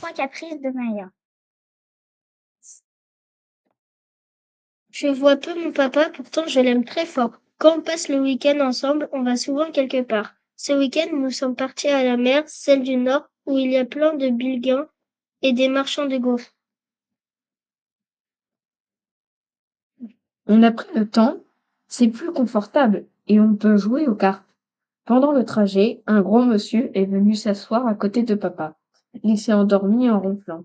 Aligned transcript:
Trois 0.00 0.14
caprices 0.14 0.58
de 0.62 0.70
Maya. 0.70 1.10
Je 4.88 5.08
vois 5.08 5.36
peu 5.36 5.54
mon 5.62 5.72
papa, 5.72 6.08
pourtant 6.08 6.46
je 6.46 6.58
l'aime 6.58 6.86
très 6.86 7.04
fort. 7.04 7.32
Quand 7.58 7.76
on 7.76 7.82
passe 7.82 8.08
le 8.08 8.18
week-end 8.18 8.60
ensemble, 8.60 9.10
on 9.12 9.22
va 9.22 9.36
souvent 9.36 9.70
quelque 9.70 10.00
part. 10.00 10.32
Ce 10.56 10.72
week-end, 10.72 11.14
nous 11.14 11.30
sommes 11.30 11.54
partis 11.54 11.88
à 11.88 12.02
la 12.02 12.16
mer, 12.16 12.44
celle 12.46 12.82
du 12.82 12.96
Nord, 12.96 13.28
où 13.44 13.58
il 13.58 13.70
y 13.72 13.76
a 13.76 13.84
plein 13.84 14.14
de 14.14 14.30
bilguins 14.30 14.88
et 15.42 15.52
des 15.52 15.68
marchands 15.68 16.06
de 16.06 16.16
gaufres. 16.16 16.54
On 20.46 20.62
a 20.62 20.72
pris 20.72 20.88
le 20.94 21.06
temps, 21.06 21.36
c'est 21.88 22.08
plus 22.08 22.32
confortable 22.32 23.04
et 23.28 23.38
on 23.38 23.54
peut 23.54 23.76
jouer 23.76 24.08
aux 24.08 24.14
cartes. 24.14 24.56
Pendant 25.04 25.32
le 25.32 25.44
trajet, 25.44 26.02
un 26.06 26.22
gros 26.22 26.42
monsieur 26.42 26.90
est 26.96 27.04
venu 27.04 27.34
s'asseoir 27.34 27.86
à 27.86 27.94
côté 27.94 28.22
de 28.22 28.34
papa. 28.34 28.78
Il 29.22 29.38
s'est 29.38 29.52
endormi 29.52 30.08
en 30.08 30.20
ronflant, 30.20 30.64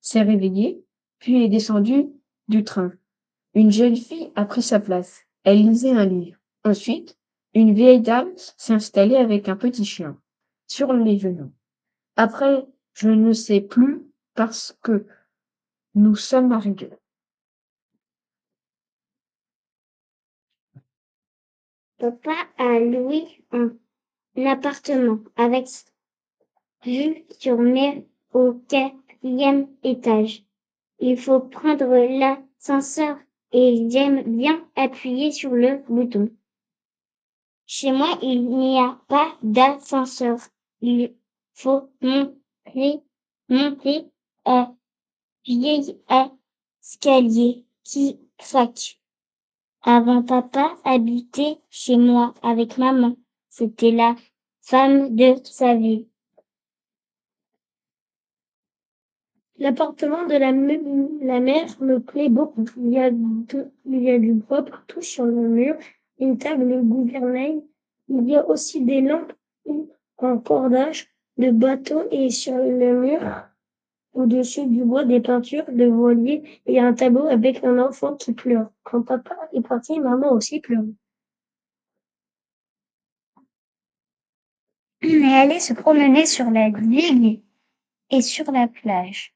s'est 0.00 0.22
réveillé, 0.22 0.84
puis 1.18 1.44
est 1.44 1.48
descendu 1.48 2.06
du 2.48 2.64
train. 2.64 2.92
Une 3.54 3.70
jeune 3.70 3.96
fille 3.96 4.32
a 4.34 4.44
pris 4.44 4.62
sa 4.62 4.80
place. 4.80 5.22
Elle 5.44 5.62
lisait 5.62 5.90
un 5.92 6.06
livre. 6.06 6.38
Ensuite, 6.64 7.18
une 7.54 7.74
vieille 7.74 8.00
dame 8.00 8.32
s'est 8.36 8.72
installée 8.72 9.16
avec 9.16 9.48
un 9.48 9.56
petit 9.56 9.84
chien 9.84 10.18
sur 10.66 10.92
les 10.92 11.18
genoux. 11.18 11.52
Après, 12.16 12.66
je 12.94 13.10
ne 13.10 13.32
sais 13.32 13.60
plus 13.60 14.02
parce 14.34 14.78
que 14.82 15.06
nous 15.94 16.16
sommes 16.16 16.52
arrivés. 16.52 16.90
Papa 21.98 22.34
a 22.58 22.80
loué 22.80 23.44
un 23.52 23.76
appartement 24.46 25.20
avec 25.36 25.68
vue 26.84 27.24
sur 27.38 27.58
mer 27.58 28.02
au 28.32 28.54
quatrième 28.68 29.68
étage. 29.82 30.44
Il 30.98 31.16
faut 31.16 31.40
prendre 31.40 31.84
l'ascenseur 31.86 33.18
et 33.52 33.88
j'aime 33.90 34.22
bien 34.36 34.64
appuyer 34.76 35.32
sur 35.32 35.50
le 35.50 35.82
bouton. 35.88 36.30
Chez 37.66 37.92
moi, 37.92 38.18
il 38.22 38.48
n'y 38.48 38.78
a 38.78 38.98
pas 39.08 39.36
d'ascenseur. 39.42 40.38
Il 40.80 41.14
faut 41.54 41.90
monter, 42.00 43.00
monter 43.48 44.06
un 44.44 44.76
vieil 45.46 45.98
escalier 46.80 47.64
qui 47.84 48.18
craque. 48.38 49.00
Avant 49.82 50.22
papa 50.22 50.76
habitait 50.84 51.58
chez 51.70 51.96
moi 51.96 52.34
avec 52.42 52.78
maman. 52.78 53.16
C'était 53.48 53.90
la 53.90 54.14
femme 54.60 55.16
de 55.16 55.34
sa 55.44 55.74
vie. 55.74 56.06
L'appartement 59.62 60.26
de 60.26 60.34
la, 60.34 60.50
mère 61.40 61.80
me 61.80 62.00
plaît 62.00 62.28
beaucoup. 62.28 62.64
Il 62.78 62.88
y, 62.88 62.98
a 62.98 64.18
du 64.18 64.32
bois 64.32 64.64
partout 64.64 65.02
sur 65.02 65.24
le 65.24 65.48
mur, 65.48 65.76
une 66.18 66.36
table 66.36 66.82
gouvernail. 66.82 67.62
Il 68.08 68.28
y 68.28 68.34
a 68.34 68.44
aussi 68.44 68.84
des 68.84 69.00
lampes 69.00 69.32
en 70.18 70.38
cordage 70.38 71.14
de 71.36 71.52
bateau 71.52 72.08
et 72.10 72.30
sur 72.30 72.56
le 72.56 73.02
mur, 73.02 73.20
au-dessus 74.14 74.66
du 74.66 74.82
bois, 74.82 75.04
des 75.04 75.20
peintures 75.20 75.70
de 75.70 75.84
voilier 75.84 76.42
et 76.66 76.80
un 76.80 76.92
tableau 76.92 77.26
avec 77.26 77.62
un 77.62 77.78
enfant 77.78 78.16
qui 78.16 78.32
pleure. 78.32 78.68
Quand 78.82 79.02
papa 79.02 79.36
est 79.52 79.60
parti, 79.60 80.00
maman 80.00 80.32
aussi 80.32 80.58
pleure. 80.58 80.82
On 85.04 85.06
est 85.06 85.40
allé 85.40 85.60
se 85.60 85.72
promener 85.72 86.26
sur 86.26 86.50
la 86.50 86.68
digue 86.68 87.40
et 88.10 88.22
sur 88.22 88.50
la 88.50 88.66
plage. 88.66 89.32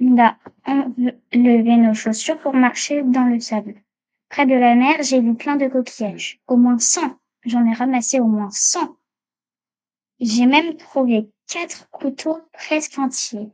On 0.00 0.18
a 0.18 0.36
enlevé 0.66 1.76
nos 1.76 1.94
chaussures 1.94 2.38
pour 2.38 2.52
marcher 2.52 3.02
dans 3.02 3.24
le 3.24 3.40
sable. 3.40 3.74
Près 4.28 4.46
de 4.46 4.54
la 4.54 4.74
mer, 4.74 5.02
j'ai 5.02 5.20
vu 5.20 5.34
plein 5.34 5.56
de 5.56 5.68
coquillages. 5.68 6.40
Au 6.46 6.56
moins 6.56 6.78
cent. 6.78 7.18
J'en 7.44 7.64
ai 7.64 7.74
ramassé 7.74 8.20
au 8.20 8.26
moins 8.26 8.50
cent. 8.50 8.96
J'ai 10.20 10.46
même 10.46 10.76
trouvé 10.76 11.30
quatre 11.46 11.88
couteaux 11.90 12.40
presque 12.52 12.98
entiers. 12.98 13.48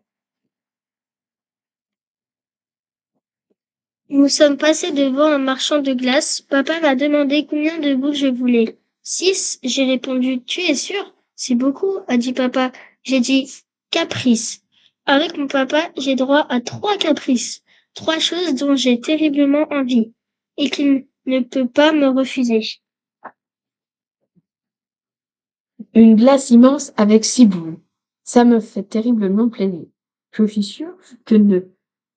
Nous 4.09 4.29
sommes 4.29 4.57
passés 4.57 4.93
devant 4.93 5.27
un 5.27 5.39
marchand 5.39 5.81
de 5.81 5.95
glace. 5.95 6.41
Papa 6.41 6.81
m'a 6.81 6.95
demandé 6.95 7.47
combien 7.47 7.79
de 7.79 7.95
boules 7.95 8.15
je 8.15 8.27
voulais. 8.27 8.79
Six, 9.03 9.59
j'ai 9.63 9.85
répondu. 9.85 10.43
Tu 10.43 10.61
es 10.61 10.75
sûr? 10.75 11.15
C'est 11.35 11.55
beaucoup, 11.55 11.99
a 12.09 12.17
dit 12.17 12.33
papa. 12.33 12.73
J'ai 13.05 13.21
dit 13.21 13.51
caprice. 13.91 14.62
Avec 15.07 15.37
mon 15.37 15.49
papa, 15.49 15.91
j'ai 15.97 16.15
droit 16.15 16.47
à 16.49 16.61
trois 16.61 16.97
caprices, 16.97 17.63
trois 17.95 18.19
choses 18.19 18.55
dont 18.55 18.77
j'ai 18.77 19.01
terriblement 19.01 19.67
envie 19.71 20.13
et 20.57 20.71
qu'il 20.71 21.09
ne 21.27 21.41
peut 21.41 21.69
pas 21.69 21.93
me 21.93 22.09
refuser. 22.09 22.63
Une 25.95 26.17
glace 26.17 26.51
immense 26.51 26.93
avec 26.97 27.25
six 27.25 27.47
boules. 27.47 27.79
Ça 28.25 28.45
me 28.45 28.61
fait 28.61 28.85
terriblement 28.85 29.49
plaisir. 29.49 29.87
Je 30.33 30.47
suis 30.47 30.63
sûre 30.63 30.97
que 31.25 31.35
ne 31.35 31.61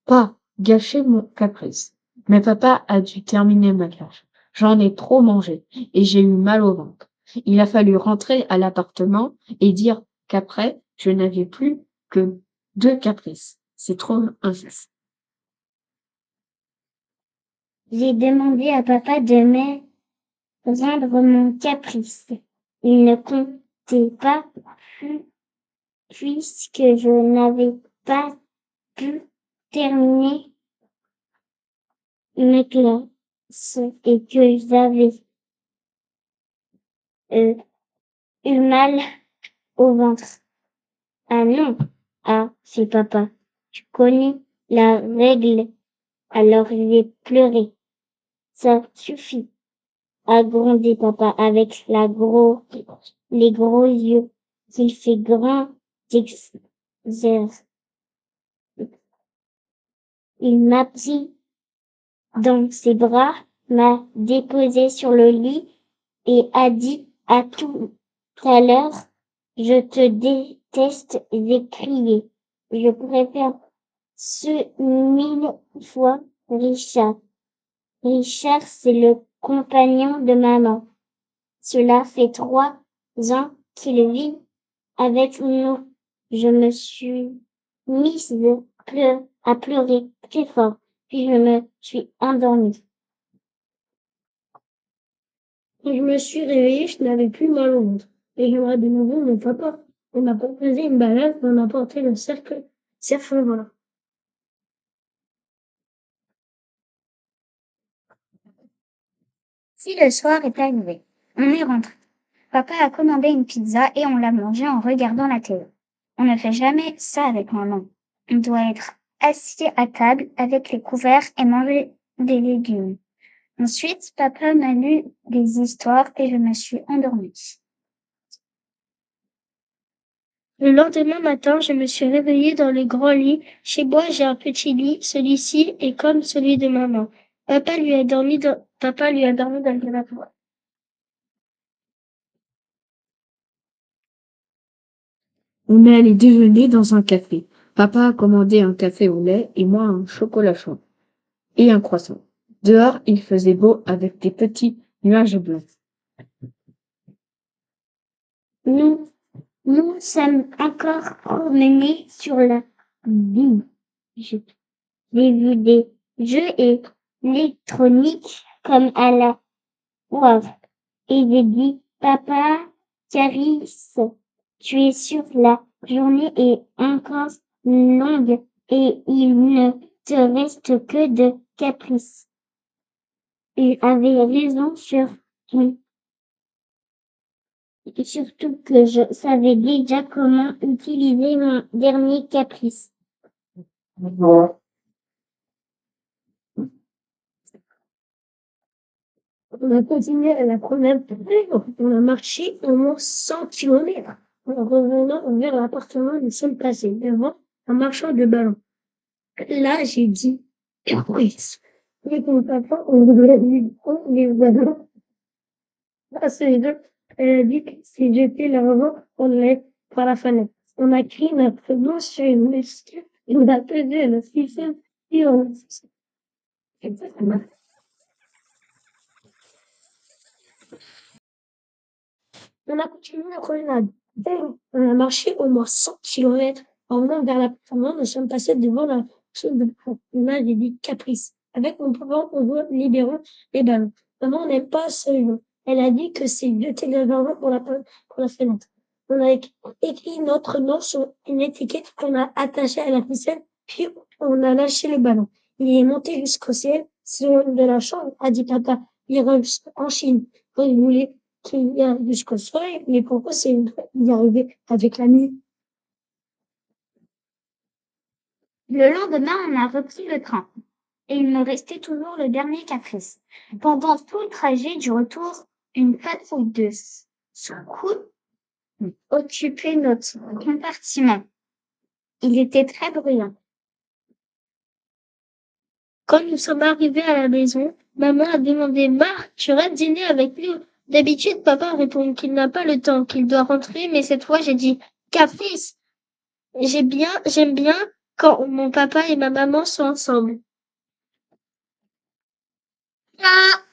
pas 0.06 0.38
gâcher 0.59 1.02
mon 1.02 1.23
caprice. 1.23 1.96
Mais 2.29 2.41
papa 2.41 2.85
a 2.88 3.02
dû 3.02 3.23
terminer 3.23 3.73
ma 3.73 3.88
glace. 3.88 4.23
J'en 4.53 4.79
ai 4.79 4.96
trop 4.96 5.22
mangé 5.22 5.66
et 5.94 6.03
j'ai 6.06 6.22
eu 6.22 6.28
mal 6.28 6.63
au 6.63 6.73
ventre. 6.73 7.09
Il 7.46 7.59
a 7.59 7.66
fallu 7.66 7.97
rentrer 7.97 8.46
à 8.50 8.57
l'appartement 8.57 9.35
et 9.59 9.73
dire 9.73 10.02
qu'après, 10.28 10.79
je 10.96 11.09
n'avais 11.09 11.46
plus 11.46 11.79
que 12.09 12.40
deux 12.75 12.97
caprices. 12.97 13.59
C'est 13.75 13.97
trop 13.97 14.22
injuste. 14.41 14.91
J'ai 17.91 18.13
demandé 18.13 18.69
à 18.69 18.84
papa 18.84 19.19
de 19.19 19.36
me 19.36 19.81
rendre 20.66 21.22
mon 21.22 21.58
caprice. 21.58 22.28
Il 22.84 23.03
ne 23.03 23.16
comptait 23.16 24.16
pas 24.19 24.46
puisque 26.09 26.78
je 26.78 27.09
n'avais 27.09 27.74
pas 28.03 28.35
pu 28.96 29.22
terminer 29.72 30.52
mes 32.38 32.68
classes 32.68 33.80
et 34.03 34.25
que 34.25 34.58
j'avais 34.58 35.12
euh, 37.31 37.56
eu 38.46 38.59
mal 38.59 39.00
au 39.78 39.96
ventre. 39.96 40.40
Ah 41.28 41.44
non, 41.44 41.78
ah, 42.28 42.50
c'est 42.63 42.88
papa. 42.88 43.30
Tu 43.72 43.86
connais 43.91 44.36
la 44.69 44.97
règle. 45.00 45.68
Alors 46.31 46.68
j'ai 46.68 47.03
pleuré. 47.24 47.72
Ça 48.56 48.81
suffit. 48.96 49.47
A 50.25 50.44
grondé 50.44 50.96
papa 50.96 51.35
avec 51.38 51.85
la 51.88 52.08
gros, 52.08 52.64
les 53.30 53.52
gros 53.52 53.85
yeux 53.85 54.31
qu'il 54.72 54.91
fait 54.91 55.18
grand. 55.18 55.69
Il 60.40 60.59
m'a 60.59 60.85
pris 60.85 61.31
dans 62.41 62.72
ses 62.72 62.96
bras, 62.96 63.35
m'a 63.69 64.03
déposé 64.16 64.90
sur 64.90 65.12
le 65.12 65.30
lit 65.30 65.68
et 66.25 66.50
a 66.53 66.72
dit 66.72 67.08
à 67.28 67.44
tout 67.44 67.94
à 68.44 68.62
l'heure, 68.62 68.94
je 69.58 69.80
te 69.81 70.08
déteste, 70.75 71.25
j'ai 71.31 71.68
crié. 71.68 72.30
Je 72.72 72.90
préfère 72.90 73.53
ce 74.16 74.81
mille 74.81 75.53
fois 75.84 76.22
Richard. 76.50 77.18
Richard, 78.03 78.62
c'est 78.62 78.94
le 78.94 79.16
compagnon 79.40 80.19
de 80.19 80.34
maman. 80.34 80.88
Cela 81.62 82.03
fait 82.03 82.31
trois 82.31 82.78
ans 83.18 83.52
qu'il 83.75 84.12
vit 84.12 84.38
avec 84.97 85.40
nous. 85.40 85.90
Je 86.31 86.47
me 86.47 86.72
suis 86.72 87.31
mise 87.88 88.35
à 89.44 89.55
pleurer 89.55 90.08
très 90.29 90.46
fort, 90.46 90.76
puis 91.08 91.28
je 91.28 91.38
me 91.38 91.61
suis 91.82 92.11
endormie. 92.20 92.84
Quand 95.84 95.94
je 95.94 96.02
me 96.02 96.17
suis 96.17 96.41
réveillée, 96.41 96.88
je 96.88 97.03
n'avais 97.03 97.29
plus 97.29 97.47
mal 97.47 97.76
au 97.76 97.84
ventre. 97.84 98.08
Et 98.38 98.52
j'aurais 98.52 98.78
de 98.78 98.88
nouveau 98.88 99.22
mon 99.22 99.38
papa. 99.38 99.84
On 100.16 100.22
n'a 100.22 100.34
proposé 100.34 100.84
une 100.85 100.97
balade, 100.97 101.38
on 101.44 101.58
a 101.58 101.67
porté 101.67 102.02
le 102.02 102.16
cercle, 102.16 102.64
cercle 103.02 103.44
voilà. 103.44 103.66
Si 109.76 109.94
le 110.00 110.09
soir 110.09 110.46
est 110.46 110.58
arrivé, 110.58 111.02
on 111.35 111.52
est 111.52 111.64
rentré. 111.64 111.94
Papa 112.50 112.76
a 112.82 112.90
commandé 112.90 113.28
une 113.28 113.46
pizza 113.46 113.91
et 113.94 114.06
on 114.06 114.16
l'a 114.16 114.32
mangée 114.32 114.70
en 114.70 114.79
regardant 114.79 115.28
la 115.28 115.41
télé. 115.41 115.66
On 116.18 116.23
ne 116.23 116.38
fait 116.38 116.53
jamais 116.53 116.96
ça 116.97 117.26
avec 117.26 117.52
maman. 117.52 117.84
On 118.32 118.35
doit 118.38 118.72
être 118.72 118.94
assis 119.20 119.68
à 119.76 119.85
table 119.85 120.29
avec 120.38 120.72
les 120.72 120.79
couverts 120.79 121.28
et 121.38 121.44
manger 121.44 121.91
des 122.20 122.40
légumes. 122.40 122.96
Ensuite, 123.59 124.14
papa 124.16 124.53
m'a 124.53 124.73
lu 124.73 125.03
des 125.29 125.59
histoires 125.59 126.09
et 126.16 126.29
je 126.29 126.38
me 126.38 126.53
suis 126.53 126.79
endormie. 126.88 127.59
Le 130.59 130.72
lendemain 130.72 131.19
matin, 131.19 131.59
je 131.59 131.73
me 131.73 131.85
suis 131.85 132.05
réveillée 132.05 132.55
dans 132.55 132.72
le 132.72 132.85
grand 132.85 133.11
lit. 133.11 133.41
Chez 133.63 133.84
moi, 133.84 134.03
j'ai 134.09 134.23
un 134.23 134.35
petit 134.35 134.73
lit. 134.73 134.99
Celui-ci 135.02 135.75
est 135.79 135.99
comme 135.99 136.22
celui 136.23 136.57
de 136.57 136.67
maman. 136.67 137.09
Papa 137.46 137.78
lui 137.78 137.93
a 137.93 138.03
dormi 138.03 138.40
dans, 138.40 138.66
papa 138.79 139.11
lui 139.11 139.25
a 139.25 139.34
dormi 139.34 139.61
dans 139.61 139.73
le 139.73 139.79
canapé. 139.81 140.16
On 145.67 145.85
est 145.85 145.96
allé 145.96 146.13
déjeuner 146.13 146.67
dans 146.69 146.96
un 146.96 147.01
café. 147.01 147.46
Papa 147.75 148.08
a 148.08 148.13
commandé 148.13 148.61
un 148.61 148.73
café 148.73 149.09
au 149.09 149.22
lait 149.22 149.49
et 149.55 149.66
moi 149.66 149.84
un 149.84 150.05
chocolat 150.05 150.53
chaud 150.53 150.79
et 151.58 151.72
un 151.72 151.81
croissant. 151.81 152.22
Dehors, 152.63 152.99
il 153.05 153.22
faisait 153.22 153.53
beau 153.53 153.84
avec 153.85 154.19
des 154.19 154.31
petits 154.31 154.78
nuages 155.03 155.37
blancs. 155.37 155.63
Nous 158.66 159.11
nous 159.66 160.00
sommes 160.00 160.50
encore 160.59 161.17
promenés 161.23 162.06
sur 162.08 162.38
la 162.38 162.62
ville. 163.06 163.67
J'ai 164.16 164.44
vu 165.12 165.56
des 165.56 165.88
jeux 166.20 166.82
électroniques 167.23 168.44
comme 168.64 168.91
à 168.96 169.12
la 169.12 169.40
Wave. 170.09 170.47
Et 171.09 171.26
j'ai 171.29 171.44
dit, 171.44 171.82
papa, 172.00 172.59
Caris, 173.12 173.72
tu 174.59 174.82
es 174.82 174.91
sûr, 174.91 175.26
la 175.34 175.64
journée 175.88 176.32
est 176.35 176.64
encore 176.78 177.32
longue 177.64 178.41
et 178.70 179.03
il 179.08 179.35
ne 179.35 179.72
te 180.06 180.14
reste 180.14 180.85
que 180.85 181.08
de 181.08 181.35
caprices. 181.58 182.28
Il 183.58 183.78
avait 183.82 184.23
raison 184.26 184.76
sur 184.76 185.09
surtout 188.03 188.58
que 188.64 188.85
je 188.85 189.11
savais 189.14 189.55
déjà 189.55 190.03
comment 190.03 190.53
utiliser 190.61 191.37
mon 191.37 191.64
dernier 191.73 192.28
caprice. 192.28 192.91
On 199.61 199.72
a 199.72 199.84
continué 199.84 200.32
à 200.34 200.46
la 200.46 200.58
promenade. 200.58 201.05
On 201.79 201.91
a 201.91 202.02
marché 202.02 202.59
au 202.64 202.76
moins 202.76 202.97
100 202.97 203.47
km. 203.47 204.11
En 204.47 204.66
revenant 204.66 205.37
vers 205.37 205.55
l'appartement, 205.55 206.20
nous 206.22 206.29
sommes 206.29 206.58
passés 206.58 206.91
devant 206.91 207.35
un 207.67 207.73
marchand 207.73 208.14
de 208.14 208.26
ballons. 208.26 208.58
Là, 209.49 209.84
j'ai 209.84 210.08
dit, 210.08 210.41
caprice. 210.84 211.61
Et 212.11 212.20
mon 212.22 212.43
papa, 212.43 212.84
on 212.87 213.05
voulait 213.05 213.37
lui 213.37 213.70
prendre 213.79 214.08
les 214.11 214.28
ballons. 214.28 214.87
À 216.22 216.29
ces 216.29 216.59
deux, 216.59 216.78
elle 217.17 217.40
a 217.40 217.43
dit 217.43 217.63
j'étais 217.97 218.47
là-bas, 218.47 219.05
on 219.17 219.31
allait 219.31 219.63
par 219.90 220.05
la 220.05 220.16
fenêtre. 220.16 220.53
On 220.78 220.91
a 220.91 221.03
crié 221.03 221.31
notre 221.34 221.73
nom 221.73 221.99
sur 221.99 222.25
une 222.25 222.49
monsieur 222.49 223.05
et 223.28 223.37
on 223.37 223.47
a 223.47 223.61
pesé 223.61 224.07
le 224.07 224.22
système 224.22 224.75
et 225.11 225.25
on 225.25 225.52
On 232.67 232.79
a 232.79 232.87
continué 232.87 233.23
la 233.29 233.40
promenade. 233.40 233.87
On 234.73 234.90
a 234.90 234.93
marché 234.93 235.35
au 235.37 235.47
moins 235.47 235.66
100 235.66 235.99
km. 236.01 236.63
En 236.90 237.01
venant 237.01 237.23
vers 237.23 237.40
l'appartement, 237.40 237.96
nous 237.96 238.05
sommes 238.05 238.28
passés 238.28 238.55
devant 238.55 238.85
la 238.85 239.05
chose 239.34 239.53
de 239.53 239.73
et 240.13 240.55
dit 240.55 240.78
caprice. 240.81 241.35
Avec 241.53 241.79
mon 241.79 241.91
papa, 241.93 242.29
on 242.31 242.43
voit 242.43 242.63
libérons 242.69 243.22
les 243.53 243.63
ballons. 243.63 243.91
Maman 244.22 244.47
n'aime 244.47 244.69
pas 244.69 244.90
ce 244.90 245.11
jeu. 245.11 245.41
Elle 245.66 245.79
a 245.79 245.90
dit 245.91 246.14
que 246.14 246.28
c'est 246.28 246.47
le 246.47 247.06
ballon 247.06 247.35
pour 247.38 247.50
la, 247.50 247.59
pour 247.59 247.76
la 248.17 248.28
fenêtre. 248.28 248.67
On 249.09 249.22
a 249.22 249.32
écrit 249.82 250.20
notre 250.20 250.59
nom 250.59 250.79
sur 250.79 251.14
une 251.28 251.41
étiquette 251.41 251.94
qu'on 251.96 252.16
a 252.16 252.32
attachée 252.35 252.82
à 252.82 252.90
la 252.90 253.03
ficelle, 253.03 253.41
puis 253.67 253.88
on 254.20 254.41
a 254.44 254.53
lâché 254.53 254.88
le 254.88 254.97
ballon. 254.97 255.28
Il 255.59 255.70
est 255.78 255.84
monté 255.84 256.20
jusqu'au 256.20 256.53
ciel, 256.53 256.88
sur 257.03 257.46
de 257.46 257.63
la 257.63 257.79
chambre, 257.79 258.15
a 258.20 258.32
dit 258.32 258.44
papa. 258.44 258.82
Il 259.08 259.17
ira 259.17 259.38
en 259.75 259.89
Chine. 259.89 260.25
Vous 260.56 260.75
voulez 260.75 261.13
qu'il 261.44 261.79
a 261.82 261.98
jusqu'au 262.08 262.38
soleil, 262.38 262.84
mais 262.88 263.03
pourquoi 263.03 263.32
c'est 263.32 263.56
y 263.94 264.12
arriver 264.12 264.58
avec 264.68 264.98
la 264.98 265.08
nuit? 265.08 265.39
Le 268.70 268.91
lendemain, 268.91 269.36
on 269.48 269.56
a 269.56 269.68
repris 269.68 270.08
le 270.08 270.22
train. 270.22 270.48
Et 271.08 271.15
il 271.18 271.29
me 271.29 271.46
restait 271.46 271.79
toujours 271.79 272.15
le 272.18 272.29
dernier 272.29 272.65
caprice. 272.65 273.20
Pendant 273.62 273.96
tout 273.98 274.20
le 274.20 274.29
trajet 274.29 274.75
du 274.77 274.91
retour, 274.91 275.46
une 275.75 275.98
patrouille 275.98 276.51
de 276.51 276.69
secours 277.33 278.05
occupait 279.10 279.75
notre 279.75 280.17
compartiment. 280.39 281.24
Il 282.22 282.39
était 282.39 282.65
très 282.65 282.91
bruyant. 282.91 283.36
Quand 286.05 286.24
nous 286.24 286.38
sommes 286.38 286.62
arrivés 286.62 287.01
à 287.01 287.17
la 287.17 287.27
maison, 287.27 287.75
maman 287.95 288.25
a 288.25 288.38
demandé 288.38 288.88
Marc, 288.89 289.33
tu 289.36 289.51
restes 289.53 289.74
dîner 289.74 290.03
avec 290.05 290.38
nous? 290.38 290.63
D'habitude, 290.88 291.43
papa 291.43 291.74
répond 291.74 292.13
qu'il 292.13 292.33
n'a 292.33 292.48
pas 292.48 292.63
le 292.63 292.79
temps, 292.79 293.05
qu'il 293.05 293.25
doit 293.25 293.43
rentrer, 293.43 293.88
mais 293.88 294.03
cette 294.03 294.24
fois, 294.24 294.39
j'ai 294.39 294.53
dit 294.53 294.79
caprice. 295.10 295.77
J'ai 296.60 296.83
bien, 296.83 297.10
j'aime 297.25 297.55
bien 297.55 297.75
quand 298.17 298.45
mon 298.48 298.69
papa 298.69 299.07
et 299.07 299.15
ma 299.15 299.31
maman 299.31 299.65
sont 299.65 299.83
ensemble. 299.83 300.39
Ah 303.19 303.64